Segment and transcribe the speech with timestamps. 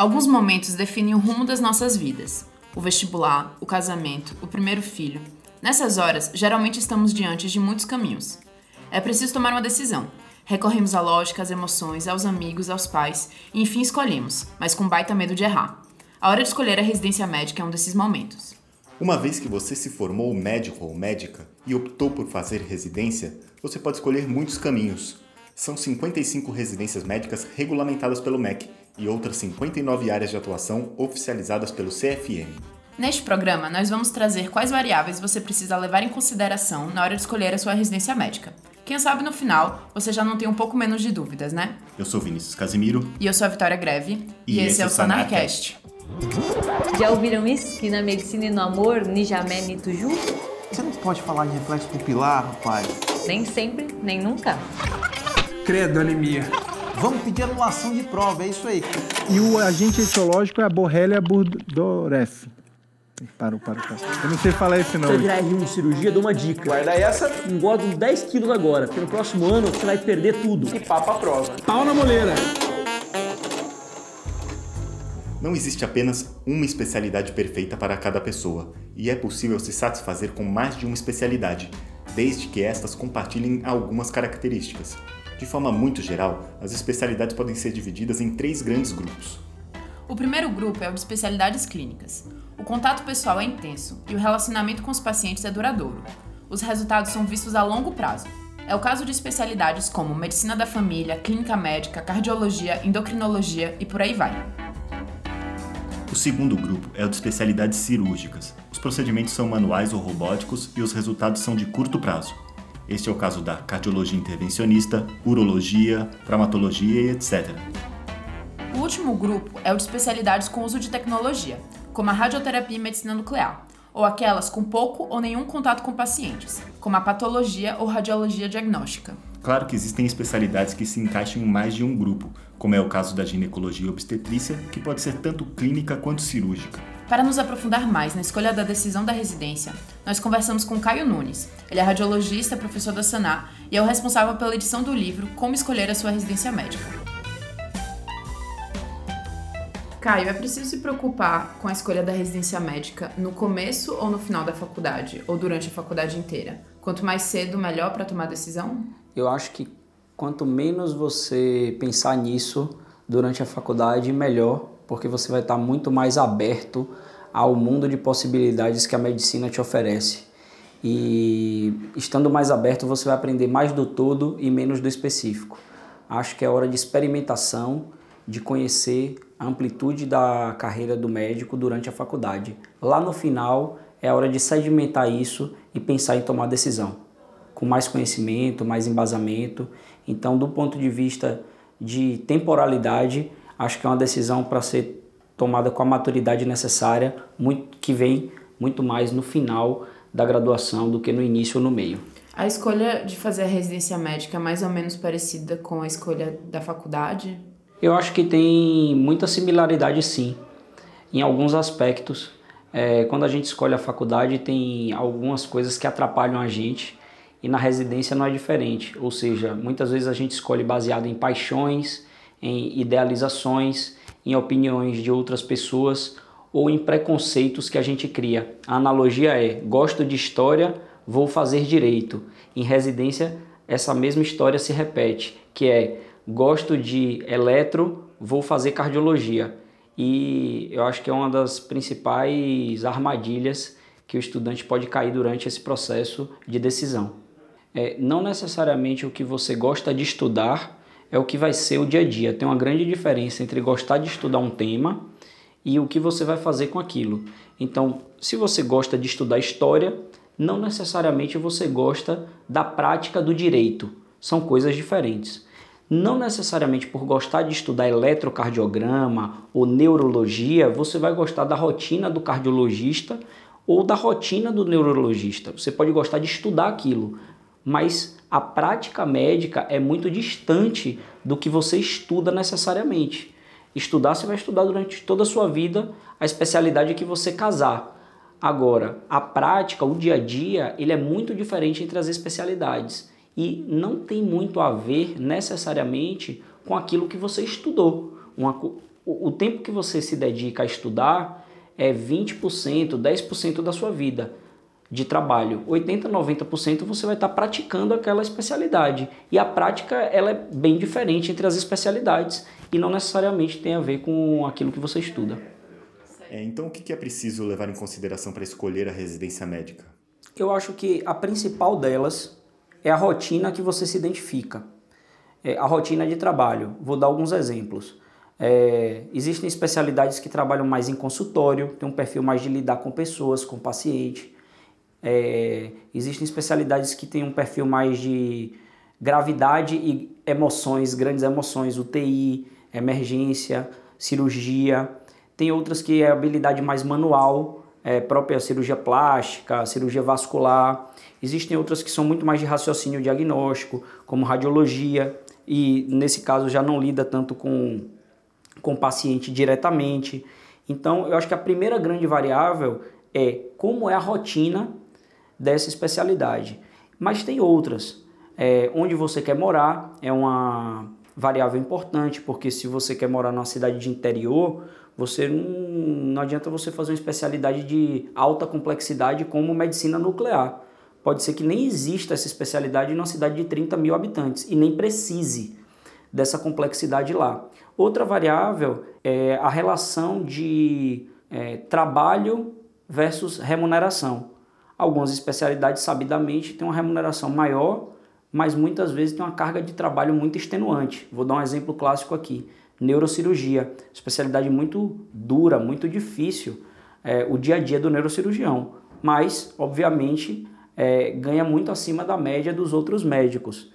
[0.00, 2.46] Alguns momentos definem o rumo das nossas vidas.
[2.74, 5.20] O vestibular, o casamento, o primeiro filho.
[5.60, 8.38] Nessas horas, geralmente estamos diante de muitos caminhos.
[8.90, 10.10] É preciso tomar uma decisão.
[10.46, 15.14] Recorremos à lógica, às emoções, aos amigos, aos pais e enfim escolhemos, mas com baita
[15.14, 15.82] medo de errar.
[16.18, 18.54] A hora de escolher a residência médica é um desses momentos.
[18.98, 23.78] Uma vez que você se formou médico ou médica e optou por fazer residência, você
[23.78, 25.18] pode escolher muitos caminhos.
[25.54, 31.90] São 55 residências médicas regulamentadas pelo MEC e outras 59 áreas de atuação oficializadas pelo
[31.90, 32.48] CFM.
[32.98, 37.22] Neste programa, nós vamos trazer quais variáveis você precisa levar em consideração na hora de
[37.22, 38.52] escolher a sua residência médica.
[38.84, 41.76] Quem sabe no final você já não tem um pouco menos de dúvidas, né?
[41.98, 43.10] Eu sou Vinícius Casimiro.
[43.18, 44.28] E eu sou a Vitória Greve.
[44.46, 45.78] E, e esse, é o Sanarcast.
[46.98, 47.78] Já ouviram isso?
[47.78, 50.08] Que na medicina e no amor, Nijamé Nituju?
[50.70, 52.86] Você não pode falar de reflexo pupilar, rapaz.
[53.26, 54.58] Nem sempre, nem nunca.
[55.64, 56.44] Credo, anemia.
[56.96, 58.82] Vamos pedir anulação de prova, é isso aí.
[59.28, 62.50] E o agente etiológico é a Borrelia burgdorferi.
[63.36, 63.98] Parou, parou, parou.
[64.24, 65.12] Eu não sei falar esse nome.
[65.12, 66.64] Se você virar R1 de cirurgia, dou uma dica.
[66.64, 67.30] Guarda essa.
[67.50, 70.74] Engorda uns 10 quilos agora, porque no próximo ano você vai perder tudo.
[70.74, 71.52] E papa a prova.
[71.66, 72.34] Pau na moleira.
[75.40, 80.44] Não existe apenas uma especialidade perfeita para cada pessoa, e é possível se satisfazer com
[80.44, 81.70] mais de uma especialidade,
[82.14, 84.96] desde que estas compartilhem algumas características.
[85.40, 89.40] De forma muito geral, as especialidades podem ser divididas em três grandes grupos.
[90.06, 92.28] O primeiro grupo é o de especialidades clínicas.
[92.58, 96.04] O contato pessoal é intenso e o relacionamento com os pacientes é duradouro.
[96.50, 98.26] Os resultados são vistos a longo prazo.
[98.66, 104.02] É o caso de especialidades como medicina da família, clínica médica, cardiologia, endocrinologia e por
[104.02, 104.46] aí vai.
[106.12, 108.54] O segundo grupo é o de especialidades cirúrgicas.
[108.70, 112.34] Os procedimentos são manuais ou robóticos e os resultados são de curto prazo.
[112.90, 117.48] Este é o caso da cardiologia intervencionista, urologia, traumatologia e etc.
[118.74, 121.60] O último grupo é o de especialidades com uso de tecnologia,
[121.92, 126.60] como a radioterapia e medicina nuclear, ou aquelas com pouco ou nenhum contato com pacientes,
[126.80, 129.16] como a patologia ou radiologia diagnóstica.
[129.40, 132.28] Claro que existem especialidades que se encaixam em mais de um grupo,
[132.58, 136.80] como é o caso da ginecologia e obstetrícia, que pode ser tanto clínica quanto cirúrgica.
[137.10, 139.72] Para nos aprofundar mais na escolha da decisão da residência,
[140.06, 141.48] nós conversamos com Caio Nunes.
[141.68, 145.52] Ele é radiologista, professor da Sanar e é o responsável pela edição do livro Como
[145.52, 146.84] Escolher a Sua Residência Médica.
[150.00, 154.20] Caio, é preciso se preocupar com a escolha da residência médica no começo ou no
[154.20, 156.60] final da faculdade, ou durante a faculdade inteira?
[156.80, 158.84] Quanto mais cedo, melhor para tomar decisão?
[159.16, 159.66] Eu acho que
[160.16, 162.78] quanto menos você pensar nisso
[163.08, 166.88] durante a faculdade, melhor, porque você vai estar muito mais aberto
[167.32, 170.24] ao mundo de possibilidades que a medicina te oferece.
[170.82, 175.60] E estando mais aberto, você vai aprender mais do todo e menos do específico.
[176.08, 177.84] Acho que é hora de experimentação,
[178.26, 182.56] de conhecer a amplitude da carreira do médico durante a faculdade.
[182.82, 186.96] Lá no final, é hora de sedimentar isso e pensar em tomar decisão
[187.54, 189.68] com mais conhecimento, mais embasamento.
[190.08, 191.42] Então, do ponto de vista
[191.80, 195.06] de temporalidade, acho que é uma decisão para ser
[195.36, 200.98] tomada com a maturidade necessária, muito, que vem muito mais no final da graduação do
[200.98, 201.98] que no início ou no meio.
[202.34, 206.38] A escolha de fazer a residência médica é mais ou menos parecida com a escolha
[206.50, 207.38] da faculdade?
[207.82, 210.34] Eu acho que tem muita similaridade, sim,
[211.12, 212.30] em alguns aspectos.
[212.72, 216.98] É, quando a gente escolhe a faculdade, tem algumas coisas que atrapalham a gente
[217.42, 221.14] e na residência não é diferente, ou seja, muitas vezes a gente escolhe baseado em
[221.14, 222.06] paixões,
[222.42, 226.16] em idealizações, em opiniões de outras pessoas
[226.52, 228.56] ou em preconceitos que a gente cria.
[228.66, 230.74] A analogia é: gosto de história,
[231.06, 232.22] vou fazer direito.
[232.54, 239.56] Em residência, essa mesma história se repete, que é gosto de eletro, vou fazer cardiologia.
[239.96, 243.76] E eu acho que é uma das principais armadilhas
[244.06, 247.20] que o estudante pode cair durante esse processo de decisão
[247.74, 250.79] é, não necessariamente o que você gosta de estudar
[251.10, 252.32] é o que vai ser o dia a dia.
[252.32, 255.00] Tem uma grande diferença entre gostar de estudar um tema
[255.64, 257.24] e o que você vai fazer com aquilo.
[257.58, 259.98] Então, se você gosta de estudar história,
[260.38, 263.90] não necessariamente você gosta da prática do direito.
[264.20, 265.46] São coisas diferentes.
[265.88, 272.20] Não necessariamente por gostar de estudar eletrocardiograma ou neurologia, você vai gostar da rotina do
[272.20, 273.18] cardiologista
[273.66, 275.50] ou da rotina do neurologista.
[275.50, 277.18] Você pode gostar de estudar aquilo,
[277.64, 283.34] mas a prática médica é muito distante do que você estuda necessariamente.
[283.74, 287.98] Estudar, você vai estudar durante toda a sua vida a especialidade que você casar.
[288.40, 293.64] Agora, a prática, o dia a dia, ele é muito diferente entre as especialidades e
[293.68, 298.18] não tem muito a ver necessariamente com aquilo que você estudou.
[298.36, 298.52] Uma,
[299.04, 304.32] o, o tempo que você se dedica a estudar é 20%, 10% da sua vida
[304.90, 305.62] de trabalho.
[305.66, 309.08] 80, 90% você vai estar praticando aquela especialidade.
[309.30, 313.80] E a prática ela é bem diferente entre as especialidades e não necessariamente tem a
[313.80, 315.38] ver com aquilo que você estuda.
[316.28, 319.84] É, então, o que é preciso levar em consideração para escolher a residência médica?
[320.36, 322.40] Eu acho que a principal delas
[322.84, 324.64] é a rotina que você se identifica.
[325.42, 326.76] É a rotina de trabalho.
[326.80, 328.00] Vou dar alguns exemplos.
[328.38, 332.90] É, existem especialidades que trabalham mais em consultório, tem um perfil mais de lidar com
[332.90, 334.34] pessoas, com paciente.
[335.02, 338.52] É, existem especialidades que têm um perfil mais de
[339.00, 343.68] gravidade e emoções, grandes emoções, UTI, emergência,
[343.98, 344.90] cirurgia.
[345.36, 350.90] Tem outras que é habilidade mais manual, é, própria cirurgia plástica, cirurgia vascular.
[351.22, 356.62] Existem outras que são muito mais de raciocínio diagnóstico, como radiologia, e nesse caso já
[356.62, 357.80] não lida tanto com,
[358.60, 360.24] com o paciente diretamente.
[360.68, 362.82] Então, eu acho que a primeira grande variável
[363.14, 364.79] é como é a rotina
[365.40, 366.60] dessa especialidade.
[366.98, 368.04] Mas tem outras.
[368.36, 373.46] É, onde você quer morar é uma variável importante, porque se você quer morar numa
[373.46, 374.64] cidade de interior,
[374.96, 375.44] você não,
[376.14, 380.62] não adianta você fazer uma especialidade de alta complexidade como medicina nuclear.
[381.02, 384.76] Pode ser que nem exista essa especialidade numa cidade de 30 mil habitantes e nem
[384.76, 385.58] precise
[386.12, 387.46] dessa complexidade lá.
[387.76, 392.54] Outra variável é a relação de é, trabalho
[392.86, 394.39] versus remuneração.
[394.80, 397.90] Algumas especialidades, sabidamente, têm uma remuneração maior,
[398.32, 401.06] mas muitas vezes tem uma carga de trabalho muito extenuante.
[401.12, 402.48] Vou dar um exemplo clássico aqui:
[402.80, 406.62] neurocirurgia, especialidade muito dura, muito difícil,
[407.04, 412.50] é, o dia a dia do neurocirurgião, mas, obviamente, é, ganha muito acima da média
[412.50, 413.70] dos outros médicos.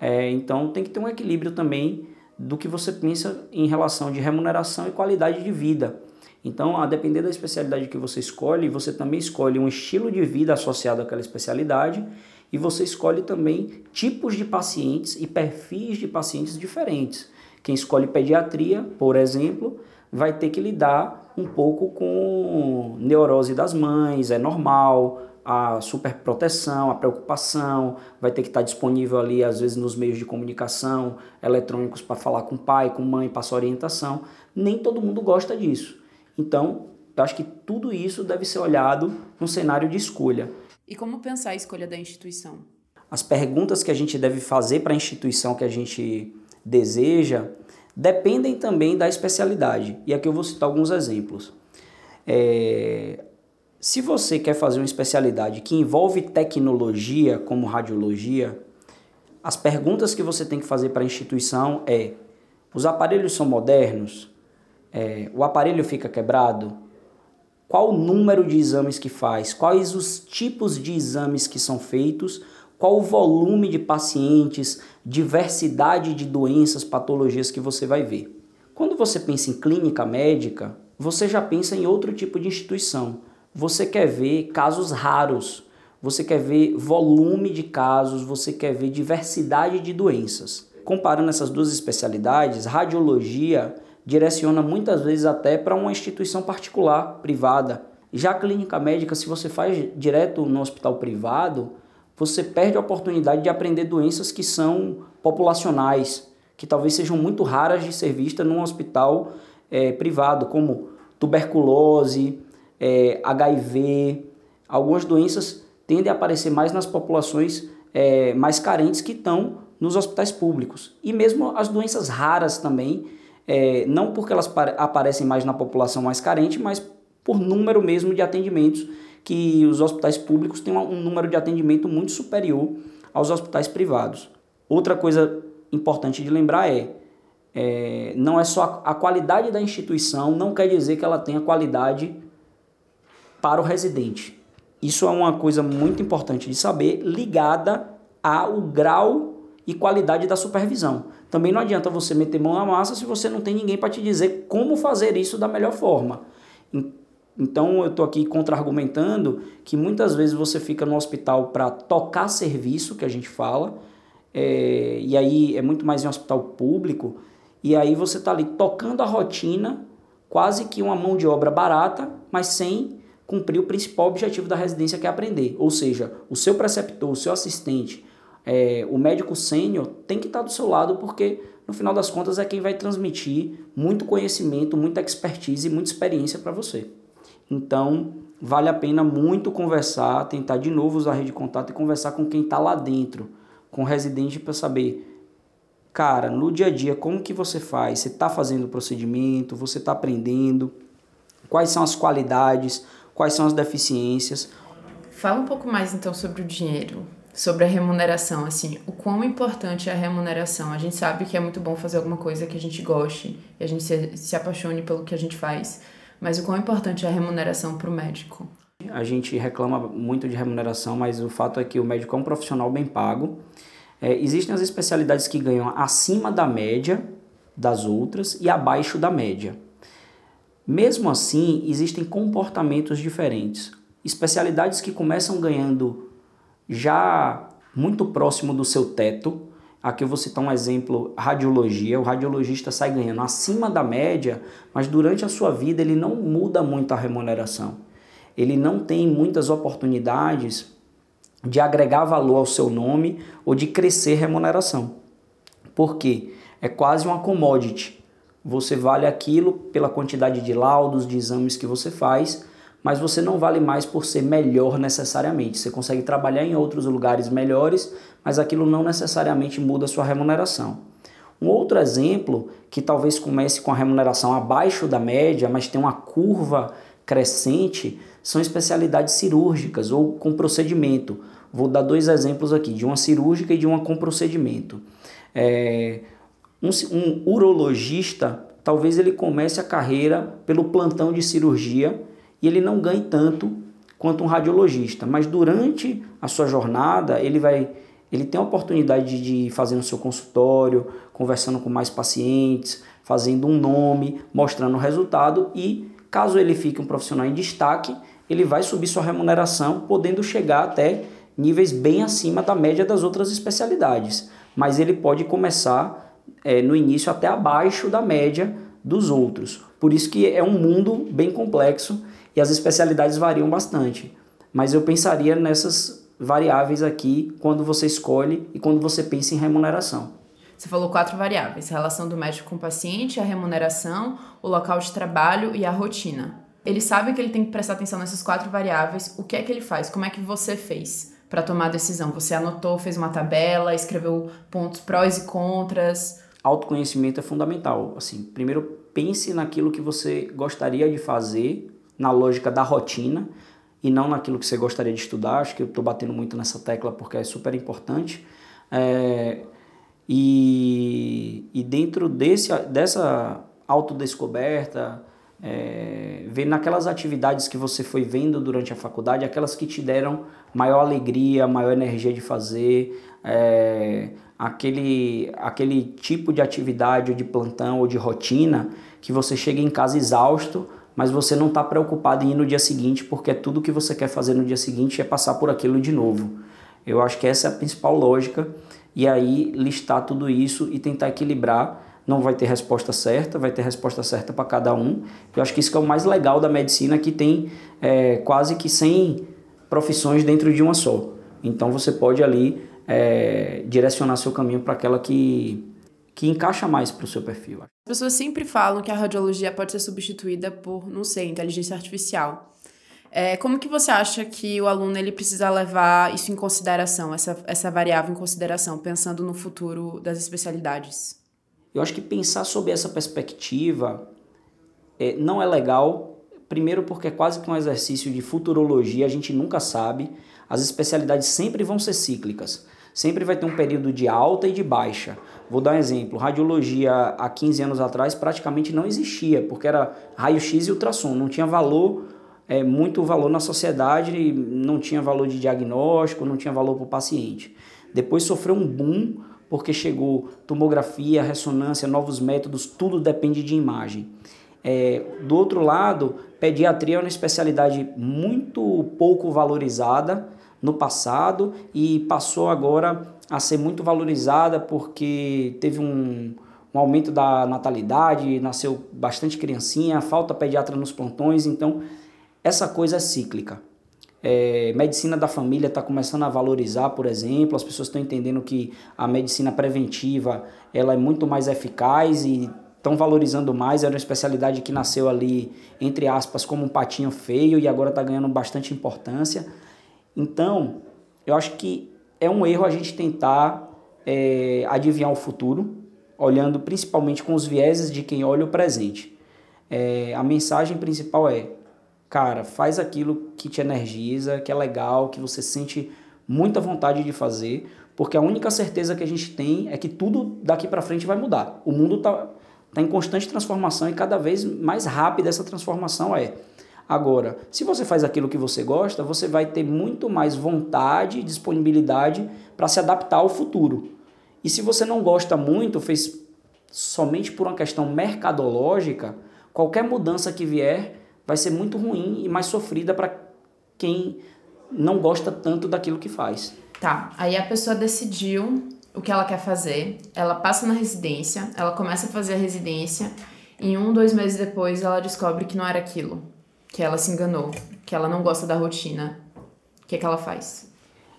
[0.00, 4.18] É, então, tem que ter um equilíbrio também do que você pensa em relação de
[4.18, 6.02] remuneração e qualidade de vida.
[6.48, 10.54] Então, a depender da especialidade que você escolhe, você também escolhe um estilo de vida
[10.54, 12.02] associado àquela especialidade
[12.50, 17.30] e você escolhe também tipos de pacientes e perfis de pacientes diferentes.
[17.62, 19.78] Quem escolhe pediatria, por exemplo,
[20.10, 26.94] vai ter que lidar um pouco com neurose das mães, é normal, a superproteção, a
[26.94, 32.16] preocupação, vai ter que estar disponível ali, às vezes, nos meios de comunicação eletrônicos para
[32.16, 34.22] falar com pai, com mãe, passar orientação.
[34.54, 35.97] Nem todo mundo gosta disso.
[36.38, 36.86] Então,
[37.16, 40.50] eu acho que tudo isso deve ser olhado no cenário de escolha.
[40.86, 42.60] E como pensar a escolha da instituição?
[43.10, 46.32] As perguntas que a gente deve fazer para a instituição que a gente
[46.64, 47.48] deseja
[47.96, 49.98] dependem também da especialidade.
[50.06, 51.52] E aqui eu vou citar alguns exemplos.
[52.24, 53.24] É...
[53.80, 58.60] Se você quer fazer uma especialidade que envolve tecnologia, como radiologia,
[59.42, 62.12] as perguntas que você tem que fazer para a instituição é:
[62.72, 64.30] os aparelhos são modernos?
[64.92, 66.76] É, o aparelho fica quebrado,
[67.68, 72.42] qual o número de exames que faz, quais os tipos de exames que são feitos,
[72.78, 78.34] qual o volume de pacientes, diversidade de doenças, patologias que você vai ver.
[78.74, 83.20] Quando você pensa em clínica médica, você já pensa em outro tipo de instituição.
[83.54, 85.64] Você quer ver casos raros,
[86.00, 90.70] você quer ver volume de casos, você quer ver diversidade de doenças.
[90.84, 93.74] Comparando essas duas especialidades, radiologia
[94.08, 97.82] direciona muitas vezes até para uma instituição particular, privada.
[98.10, 101.72] Já a clínica médica, se você faz direto no hospital privado,
[102.16, 107.84] você perde a oportunidade de aprender doenças que são populacionais, que talvez sejam muito raras
[107.84, 109.34] de ser vistas num hospital
[109.70, 112.40] é, privado, como tuberculose,
[112.80, 114.24] é, HIV.
[114.66, 120.32] Algumas doenças tendem a aparecer mais nas populações é, mais carentes que estão nos hospitais
[120.32, 120.96] públicos.
[121.04, 123.17] E mesmo as doenças raras também,
[123.48, 126.86] é, não porque elas aparecem mais na população mais carente, mas
[127.24, 128.86] por número mesmo de atendimentos,
[129.24, 132.70] que os hospitais públicos têm um número de atendimento muito superior
[133.12, 134.30] aos hospitais privados.
[134.68, 136.90] Outra coisa importante de lembrar é,
[137.54, 141.40] é não é só a, a qualidade da instituição, não quer dizer que ela tenha
[141.40, 142.14] qualidade
[143.40, 144.38] para o residente.
[144.80, 147.88] Isso é uma coisa muito importante de saber, ligada
[148.22, 149.27] ao grau
[149.68, 151.04] e qualidade da supervisão.
[151.30, 154.00] Também não adianta você meter mão na massa se você não tem ninguém para te
[154.00, 156.22] dizer como fazer isso da melhor forma.
[157.38, 162.94] Então eu estou aqui contra-argumentando que muitas vezes você fica no hospital para tocar serviço,
[162.94, 163.76] que a gente fala,
[164.32, 167.16] é, e aí é muito mais em um hospital público,
[167.62, 169.86] e aí você está ali tocando a rotina,
[170.30, 174.98] quase que uma mão de obra barata, mas sem cumprir o principal objetivo da residência
[174.98, 175.54] que é aprender.
[175.58, 178.02] Ou seja, o seu preceptor, o seu assistente,
[178.44, 182.38] é, o médico sênior tem que estar do seu lado porque no final das contas
[182.38, 186.88] é quem vai transmitir muito conhecimento, muita expertise e muita experiência para você.
[187.50, 191.74] Então, vale a pena muito conversar, tentar de novo usar a rede de contato e
[191.74, 193.28] conversar com quem está lá dentro,
[193.70, 195.26] com o residente para saber,
[195.92, 197.98] cara, no dia a dia, como que você faz?
[197.98, 199.54] Você está fazendo o procedimento?
[199.54, 200.72] Você está aprendendo?
[201.50, 202.86] Quais são as qualidades?
[203.14, 204.48] Quais são as deficiências?
[205.10, 209.88] Fala um pouco mais então sobre o dinheiro sobre a remuneração, assim, o quão importante
[209.88, 210.72] é a remuneração.
[210.72, 213.64] A gente sabe que é muito bom fazer alguma coisa que a gente goste e
[213.64, 215.80] a gente se, se apaixone pelo que a gente faz,
[216.20, 218.48] mas o quão importante é a remuneração para o médico?
[218.90, 222.22] A gente reclama muito de remuneração, mas o fato é que o médico é um
[222.22, 223.38] profissional bem pago.
[224.00, 227.02] É, existem as especialidades que ganham acima da média
[227.56, 229.56] das outras e abaixo da média.
[230.64, 233.72] Mesmo assim, existem comportamentos diferentes.
[234.04, 236.07] Especialidades que começam ganhando
[236.68, 239.42] já muito próximo do seu teto.
[239.82, 241.98] Aqui eu vou citar um exemplo, radiologia.
[241.98, 244.42] O radiologista sai ganhando acima da média,
[244.74, 247.76] mas durante a sua vida ele não muda muito a remuneração.
[248.36, 250.76] Ele não tem muitas oportunidades
[251.44, 254.96] de agregar valor ao seu nome ou de crescer remuneração.
[255.74, 256.34] Por quê?
[256.60, 258.04] É quase uma commodity.
[258.44, 262.47] Você vale aquilo pela quantidade de laudos, de exames que você faz,
[262.82, 265.58] mas você não vale mais por ser melhor necessariamente.
[265.58, 267.92] Você consegue trabalhar em outros lugares melhores,
[268.24, 270.78] mas aquilo não necessariamente muda a sua remuneração.
[271.40, 275.92] Um outro exemplo, que talvez comece com a remuneração abaixo da média, mas tem uma
[275.92, 276.72] curva
[277.06, 281.20] crescente, são especialidades cirúrgicas ou com procedimento.
[281.52, 284.80] Vou dar dois exemplos aqui, de uma cirúrgica e de uma com procedimento.
[285.34, 286.00] É,
[286.62, 292.02] um, um urologista, talvez ele comece a carreira pelo plantão de cirurgia
[292.40, 293.50] e ele não ganhe tanto
[293.98, 297.68] quanto um radiologista, mas durante a sua jornada ele vai
[298.10, 303.58] ele tem a oportunidade de fazer no seu consultório, conversando com mais pacientes, fazendo um
[303.58, 307.94] nome, mostrando o resultado e caso ele fique um profissional em destaque,
[308.28, 311.04] ele vai subir sua remuneração, podendo chegar até
[311.36, 314.30] níveis bem acima da média das outras especialidades.
[314.56, 319.64] Mas ele pode começar é, no início até abaixo da média dos outros.
[319.78, 322.02] Por isso que é um mundo bem complexo
[322.38, 324.16] e as especialidades variam bastante.
[324.52, 330.12] Mas eu pensaria nessas variáveis aqui quando você escolhe e quando você pensa em remuneração.
[330.56, 334.78] Você falou quatro variáveis: a relação do médico com o paciente, a remuneração, o local
[334.78, 336.46] de trabalho e a rotina.
[336.64, 339.16] Ele sabe que ele tem que prestar atenção nessas quatro variáveis.
[339.18, 339.90] O que é que ele faz?
[339.90, 342.12] Como é que você fez para tomar a decisão?
[342.12, 346.22] Você anotou, fez uma tabela, escreveu pontos prós e contras?
[346.44, 347.94] Autoconhecimento é fundamental.
[347.96, 353.28] Assim, primeiro pense naquilo que você gostaria de fazer na lógica da rotina
[353.82, 355.40] e não naquilo que você gostaria de estudar.
[355.40, 358.24] Acho que eu estou batendo muito nessa tecla porque é super importante.
[358.70, 359.40] É,
[360.08, 365.02] e, e dentro desse, dessa autodescoberta,
[365.42, 370.24] é, ver naquelas atividades que você foi vendo durante a faculdade, aquelas que te deram
[370.54, 377.80] maior alegria, maior energia de fazer, é, aquele, aquele tipo de atividade ou de plantão
[377.80, 380.66] ou de rotina que você chega em casa exausto,
[380.98, 384.08] mas você não está preocupado em ir no dia seguinte, porque tudo que você quer
[384.08, 386.28] fazer no dia seguinte é passar por aquilo de novo.
[386.84, 388.48] Eu acho que essa é a principal lógica,
[388.96, 392.00] e aí listar tudo isso e tentar equilibrar.
[392.04, 395.04] Não vai ter resposta certa, vai ter resposta certa para cada um.
[395.36, 397.48] Eu acho que isso que é o mais legal da medicina, que tem
[397.80, 399.24] é, quase que 100
[399.70, 401.10] profissões dentro de uma só.
[401.44, 405.64] Então você pode ali é, direcionar seu caminho para aquela que
[406.18, 407.62] que encaixa mais para o seu perfil.
[407.62, 412.56] As pessoas sempre falam que a radiologia pode ser substituída por, não sei, inteligência artificial.
[413.08, 417.40] É, como que você acha que o aluno ele precisa levar isso em consideração, essa,
[417.46, 421.20] essa variável em consideração, pensando no futuro das especialidades?
[421.72, 424.10] Eu acho que pensar sob essa perspectiva
[424.98, 426.24] é, não é legal.
[426.48, 430.10] Primeiro, porque é quase que um exercício de futurologia, a gente nunca sabe.
[430.50, 434.62] As especialidades sempre vão ser cíclicas sempre vai ter um período de alta e de
[434.62, 435.16] baixa.
[435.50, 440.68] Vou dar um exemplo: radiologia há 15 anos atrás praticamente não existia, porque era raio-x
[440.68, 442.04] e ultrassom, não tinha valor,
[442.48, 446.88] é, muito valor na sociedade, não tinha valor de diagnóstico, não tinha valor para o
[446.88, 447.54] paciente.
[447.92, 449.16] Depois sofreu um boom
[449.48, 454.06] porque chegou tomografia, ressonância, novos métodos, tudo depende de imagem.
[454.62, 460.28] É, do outro lado, pediatria é uma especialidade muito pouco valorizada
[460.60, 466.34] no passado e passou agora a ser muito valorizada porque teve um,
[466.74, 471.82] um aumento da natalidade, nasceu bastante criancinha, falta pediatra nos plantões, então
[472.42, 473.60] essa coisa é cíclica.
[474.20, 478.72] É, medicina da família está começando a valorizar, por exemplo, as pessoas estão entendendo que
[478.96, 483.84] a medicina preventiva ela é muito mais eficaz e estão valorizando mais.
[483.84, 488.02] Era uma especialidade que nasceu ali, entre aspas, como um patinho feio e agora está
[488.02, 489.46] ganhando bastante importância.
[490.18, 490.82] Então,
[491.24, 493.70] eu acho que é um erro a gente tentar
[494.04, 495.76] é, adivinhar o futuro,
[496.18, 499.16] olhando principalmente com os vieses de quem olha o presente.
[499.70, 501.46] É, a mensagem principal é
[502.10, 505.92] cara, faz aquilo que te energiza, que é legal, que você sente
[506.26, 510.38] muita vontade de fazer, porque a única certeza que a gente tem é que tudo
[510.42, 511.60] daqui para frente vai mudar.
[511.64, 512.28] O mundo tá,
[512.72, 516.34] tá em constante transformação e cada vez mais rápida essa transformação é.
[516.88, 521.22] Agora, se você faz aquilo que você gosta, você vai ter muito mais vontade e
[521.22, 523.90] disponibilidade para se adaptar ao futuro.
[524.42, 526.18] E se você não gosta muito, fez
[526.70, 529.16] somente por uma questão mercadológica,
[529.52, 530.94] qualquer mudança que vier
[531.26, 533.18] vai ser muito ruim e mais sofrida para
[533.76, 534.20] quem
[534.72, 536.54] não gosta tanto daquilo que faz.
[536.80, 541.72] Tá, aí a pessoa decidiu o que ela quer fazer, ela passa na residência, ela
[541.72, 543.10] começa a fazer a residência,
[543.60, 546.22] e um, dois meses depois ela descobre que não era aquilo,
[546.72, 547.50] que ela se enganou,
[547.84, 549.20] que ela não gosta da rotina.
[549.82, 550.70] O que, é que ela faz?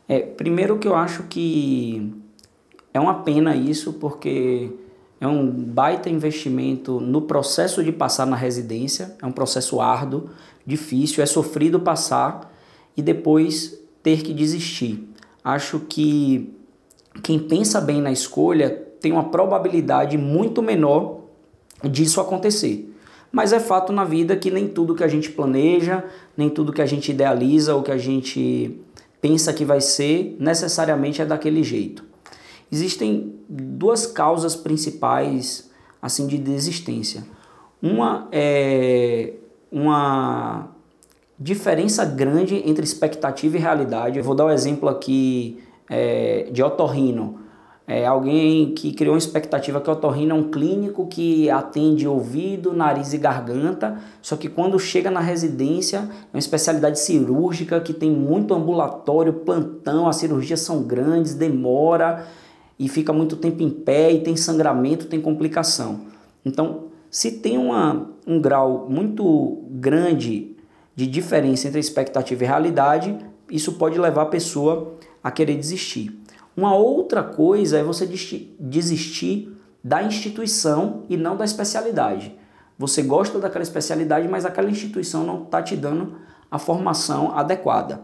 [0.07, 2.13] É, primeiro que eu acho que
[2.93, 4.71] é uma pena isso, porque
[5.19, 10.29] é um baita investimento no processo de passar na residência, é um processo árduo,
[10.65, 12.53] difícil, é sofrido passar
[12.95, 15.07] e depois ter que desistir.
[15.43, 16.53] Acho que
[17.21, 18.69] quem pensa bem na escolha
[19.01, 21.21] tem uma probabilidade muito menor
[21.83, 22.88] disso acontecer.
[23.31, 26.03] Mas é fato na vida que nem tudo que a gente planeja,
[26.36, 28.79] nem tudo que a gente idealiza ou que a gente
[29.21, 32.03] pensa que vai ser, necessariamente é daquele jeito.
[32.71, 35.69] Existem duas causas principais
[36.01, 37.24] assim de desistência.
[37.81, 39.33] Uma é
[39.71, 40.69] uma
[41.39, 44.17] diferença grande entre expectativa e realidade.
[44.17, 45.59] Eu vou dar o um exemplo aqui
[45.89, 47.39] é, de otorrino.
[47.91, 52.72] É alguém que criou uma expectativa que o otorrino é um clínico que atende ouvido,
[52.72, 58.12] nariz e garganta, só que quando chega na residência é uma especialidade cirúrgica que tem
[58.12, 62.28] muito ambulatório, plantão, as cirurgias são grandes, demora
[62.78, 66.02] e fica muito tempo em pé e tem sangramento, tem complicação.
[66.45, 70.56] Então, se tem uma, um grau muito grande
[70.95, 73.17] de diferença entre expectativa e realidade,
[73.49, 76.18] isso pode levar a pessoa a querer desistir.
[76.60, 82.38] Uma outra coisa é você desistir da instituição e não da especialidade.
[82.78, 86.17] Você gosta daquela especialidade, mas aquela instituição não está te dando
[86.52, 88.02] a formação adequada.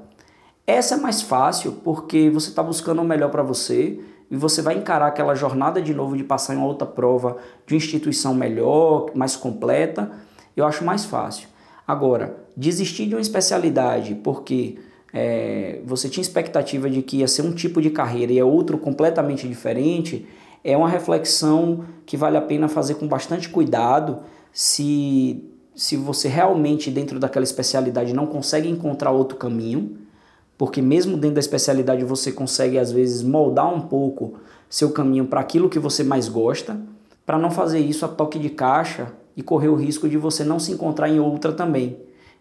[0.65, 3.99] Essa é mais fácil porque você está buscando o melhor para você,
[4.31, 7.35] e você vai encarar aquela jornada de novo de passar em uma outra prova
[7.67, 10.11] de instituição melhor, mais completa,
[10.55, 11.49] eu acho mais fácil.
[11.85, 14.79] Agora, desistir de uma especialidade porque
[15.15, 18.77] é, você tinha expectativa de que ia ser um tipo de carreira e é outro
[18.77, 20.27] completamente diferente,
[20.63, 24.19] é uma reflexão que vale a pena fazer com bastante cuidado
[24.51, 30.05] se, se você realmente, dentro daquela especialidade, não consegue encontrar outro caminho
[30.57, 34.35] porque mesmo dentro da especialidade você consegue às vezes moldar um pouco
[34.69, 36.79] seu caminho para aquilo que você mais gosta,
[37.25, 40.59] para não fazer isso a toque de caixa e correr o risco de você não
[40.59, 41.97] se encontrar em outra também.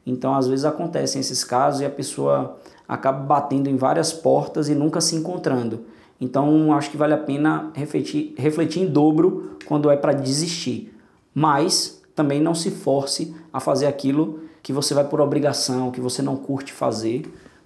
[0.06, 4.74] Então, às vezes acontecem esses casos e a pessoa acaba batendo em várias portas e
[4.74, 5.84] nunca se encontrando.
[6.20, 10.94] Então, acho que vale a pena refletir, refletir em dobro quando é para desistir.
[11.34, 16.22] Mas também não se force a fazer aquilo que você vai por obrigação, que você
[16.22, 17.24] não curte fazer,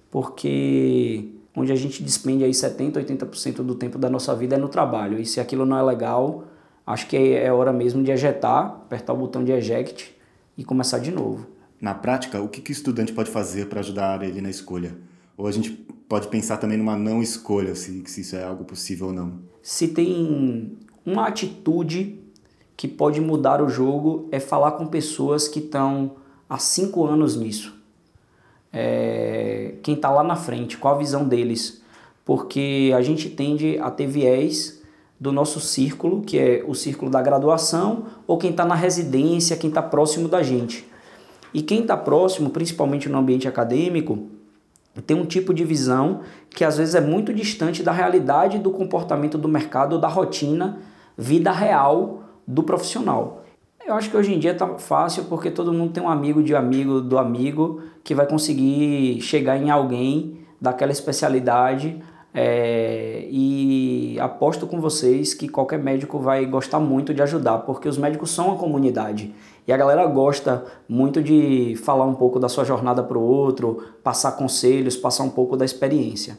[0.09, 4.67] porque onde a gente despende aí 70, 80% do tempo da nossa vida é no
[4.67, 5.19] trabalho.
[5.19, 6.45] E se aquilo não é legal,
[6.85, 10.15] acho que é hora mesmo de ejetar, apertar o botão de eject
[10.57, 11.58] e começar de novo.
[11.81, 14.97] Na prática, o que, que o estudante pode fazer para ajudar ele na escolha?
[15.37, 15.71] Ou a gente
[16.07, 19.39] pode pensar também numa não escolha, se, se isso é algo possível ou não?
[19.61, 22.19] Se tem uma atitude
[22.75, 26.15] que pode mudar o jogo, é falar com pessoas que estão
[26.49, 27.79] há cinco anos nisso
[28.71, 31.81] é, quem está lá na frente, qual a visão deles,
[32.23, 34.81] porque a gente tende a ter viés
[35.19, 39.69] do nosso círculo, que é o círculo da graduação, ou quem está na residência, quem
[39.69, 40.87] está próximo da gente.
[41.53, 44.27] E quem está próximo, principalmente no ambiente acadêmico,
[45.05, 49.37] tem um tipo de visão que às vezes é muito distante da realidade do comportamento
[49.37, 50.79] do mercado, da rotina,
[51.17, 53.43] vida real do profissional.
[53.85, 56.55] Eu acho que hoje em dia tá fácil porque todo mundo tem um amigo de
[56.55, 61.99] amigo do amigo que vai conseguir chegar em alguém daquela especialidade
[62.33, 67.97] É, e aposto com vocês que qualquer médico vai gostar muito de ajudar, porque os
[67.97, 69.33] médicos são uma comunidade
[69.67, 73.83] e a galera gosta muito de falar um pouco da sua jornada para o outro,
[74.03, 76.37] passar conselhos, passar um pouco da experiência.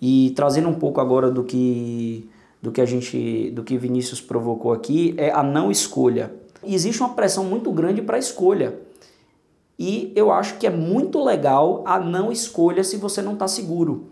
[0.00, 2.28] E trazendo um pouco agora do que
[2.62, 6.32] do que a gente, do que Vinícius provocou aqui é a não escolha.
[6.62, 8.78] Existe uma pressão muito grande para a escolha.
[9.78, 14.10] E eu acho que é muito legal a não escolha se você não está seguro.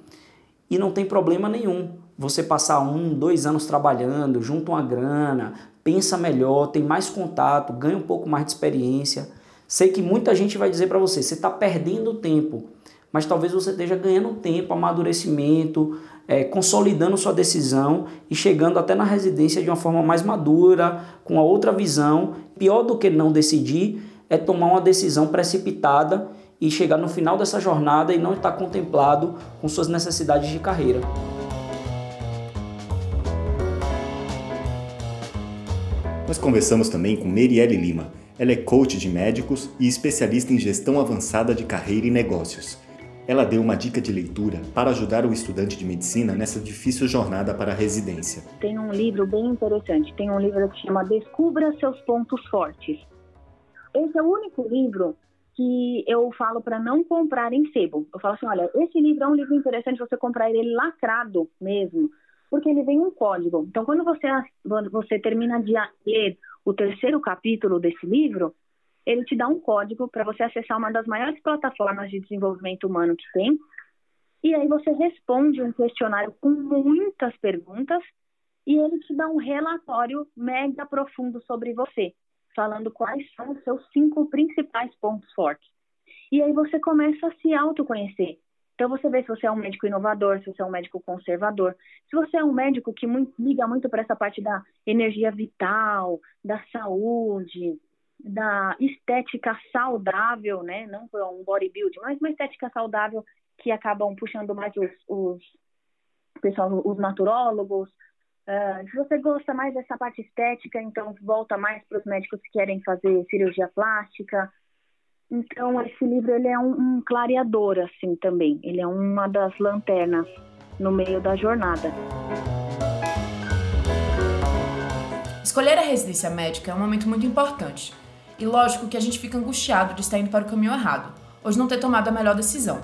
[0.70, 5.54] E não tem problema nenhum você passar um, dois anos trabalhando, junta uma grana,
[5.84, 9.28] pensa melhor, tem mais contato, ganha um pouco mais de experiência.
[9.66, 12.64] Sei que muita gente vai dizer para você, você está perdendo tempo,
[13.12, 19.04] mas talvez você esteja ganhando tempo, amadurecimento, é, consolidando sua decisão e chegando até na
[19.04, 22.34] residência de uma forma mais madura, com uma outra visão.
[22.58, 26.28] Pior do que não decidir é tomar uma decisão precipitada
[26.60, 31.00] e chegar no final dessa jornada e não estar contemplado com suas necessidades de carreira.
[36.26, 38.12] Nós conversamos também com Merielle Lima.
[38.38, 42.78] Ela é coach de médicos e especialista em gestão avançada de carreira e negócios.
[43.26, 47.54] Ela deu uma dica de leitura para ajudar o estudante de medicina nessa difícil jornada
[47.54, 48.42] para a residência.
[48.60, 52.98] Tem um livro bem interessante, tem um livro que chama Descubra seus pontos fortes.
[53.94, 55.16] Esse é o único livro
[55.58, 58.06] que eu falo para não comprar em sebo.
[58.14, 62.08] Eu falo assim, olha, esse livro é um livro interessante você comprar ele lacrado mesmo,
[62.48, 63.66] porque ele vem um código.
[63.68, 64.28] Então, quando você,
[64.88, 65.72] você termina de
[66.06, 68.54] ler o terceiro capítulo desse livro,
[69.04, 73.16] ele te dá um código para você acessar uma das maiores plataformas de desenvolvimento humano
[73.16, 73.58] que tem.
[74.44, 78.00] E aí você responde um questionário com muitas perguntas
[78.64, 82.14] e ele te dá um relatório mega profundo sobre você,
[82.54, 85.68] falando quais são os seus cinco principais pontos fortes.
[86.30, 88.38] E aí você começa a se autoconhecer.
[88.74, 91.74] Então você vê se você é um médico inovador, se você é um médico conservador,
[92.08, 96.20] se você é um médico que muito, liga muito para essa parte da energia vital,
[96.44, 97.76] da saúde,
[98.20, 100.86] da estética saudável, né?
[100.86, 103.24] Não um bodybuilding, mas uma estética saudável
[103.58, 105.42] que acabam puxando mais os, os
[106.40, 107.90] pessoal, os naturólogos.
[108.48, 112.50] Uh, se você gosta mais dessa parte estética, então volta mais para os médicos que
[112.50, 114.50] querem fazer cirurgia plástica.
[115.30, 118.58] Então esse livro ele é um, um clareador assim também.
[118.62, 120.26] Ele é uma das lanternas
[120.80, 121.92] no meio da jornada.
[125.44, 127.92] Escolher a residência médica é um momento muito importante
[128.38, 131.12] e lógico que a gente fica angustiado de estar indo para o caminho errado,
[131.44, 132.80] ou de não ter tomado a melhor decisão.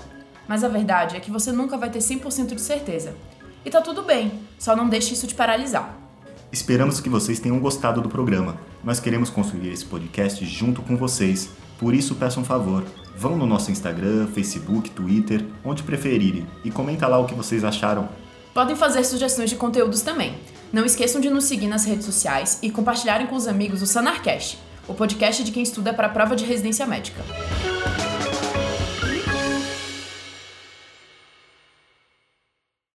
[0.47, 3.17] Mas a verdade é que você nunca vai ter 100% de certeza.
[3.65, 5.99] E tá tudo bem, só não deixe isso te paralisar.
[6.53, 8.57] Esperamos que vocês tenham gostado do programa.
[8.83, 11.49] Nós queremos construir esse podcast junto com vocês.
[11.79, 12.85] Por isso, peço um favor.
[13.17, 18.09] Vão no nosso Instagram, Facebook, Twitter, onde preferirem, e comenta lá o que vocês acharam.
[18.53, 20.37] Podem fazer sugestões de conteúdos também.
[20.73, 24.59] Não esqueçam de nos seguir nas redes sociais e compartilharem com os amigos o Sanarcast
[24.87, 27.23] o podcast de quem estuda para a prova de residência médica.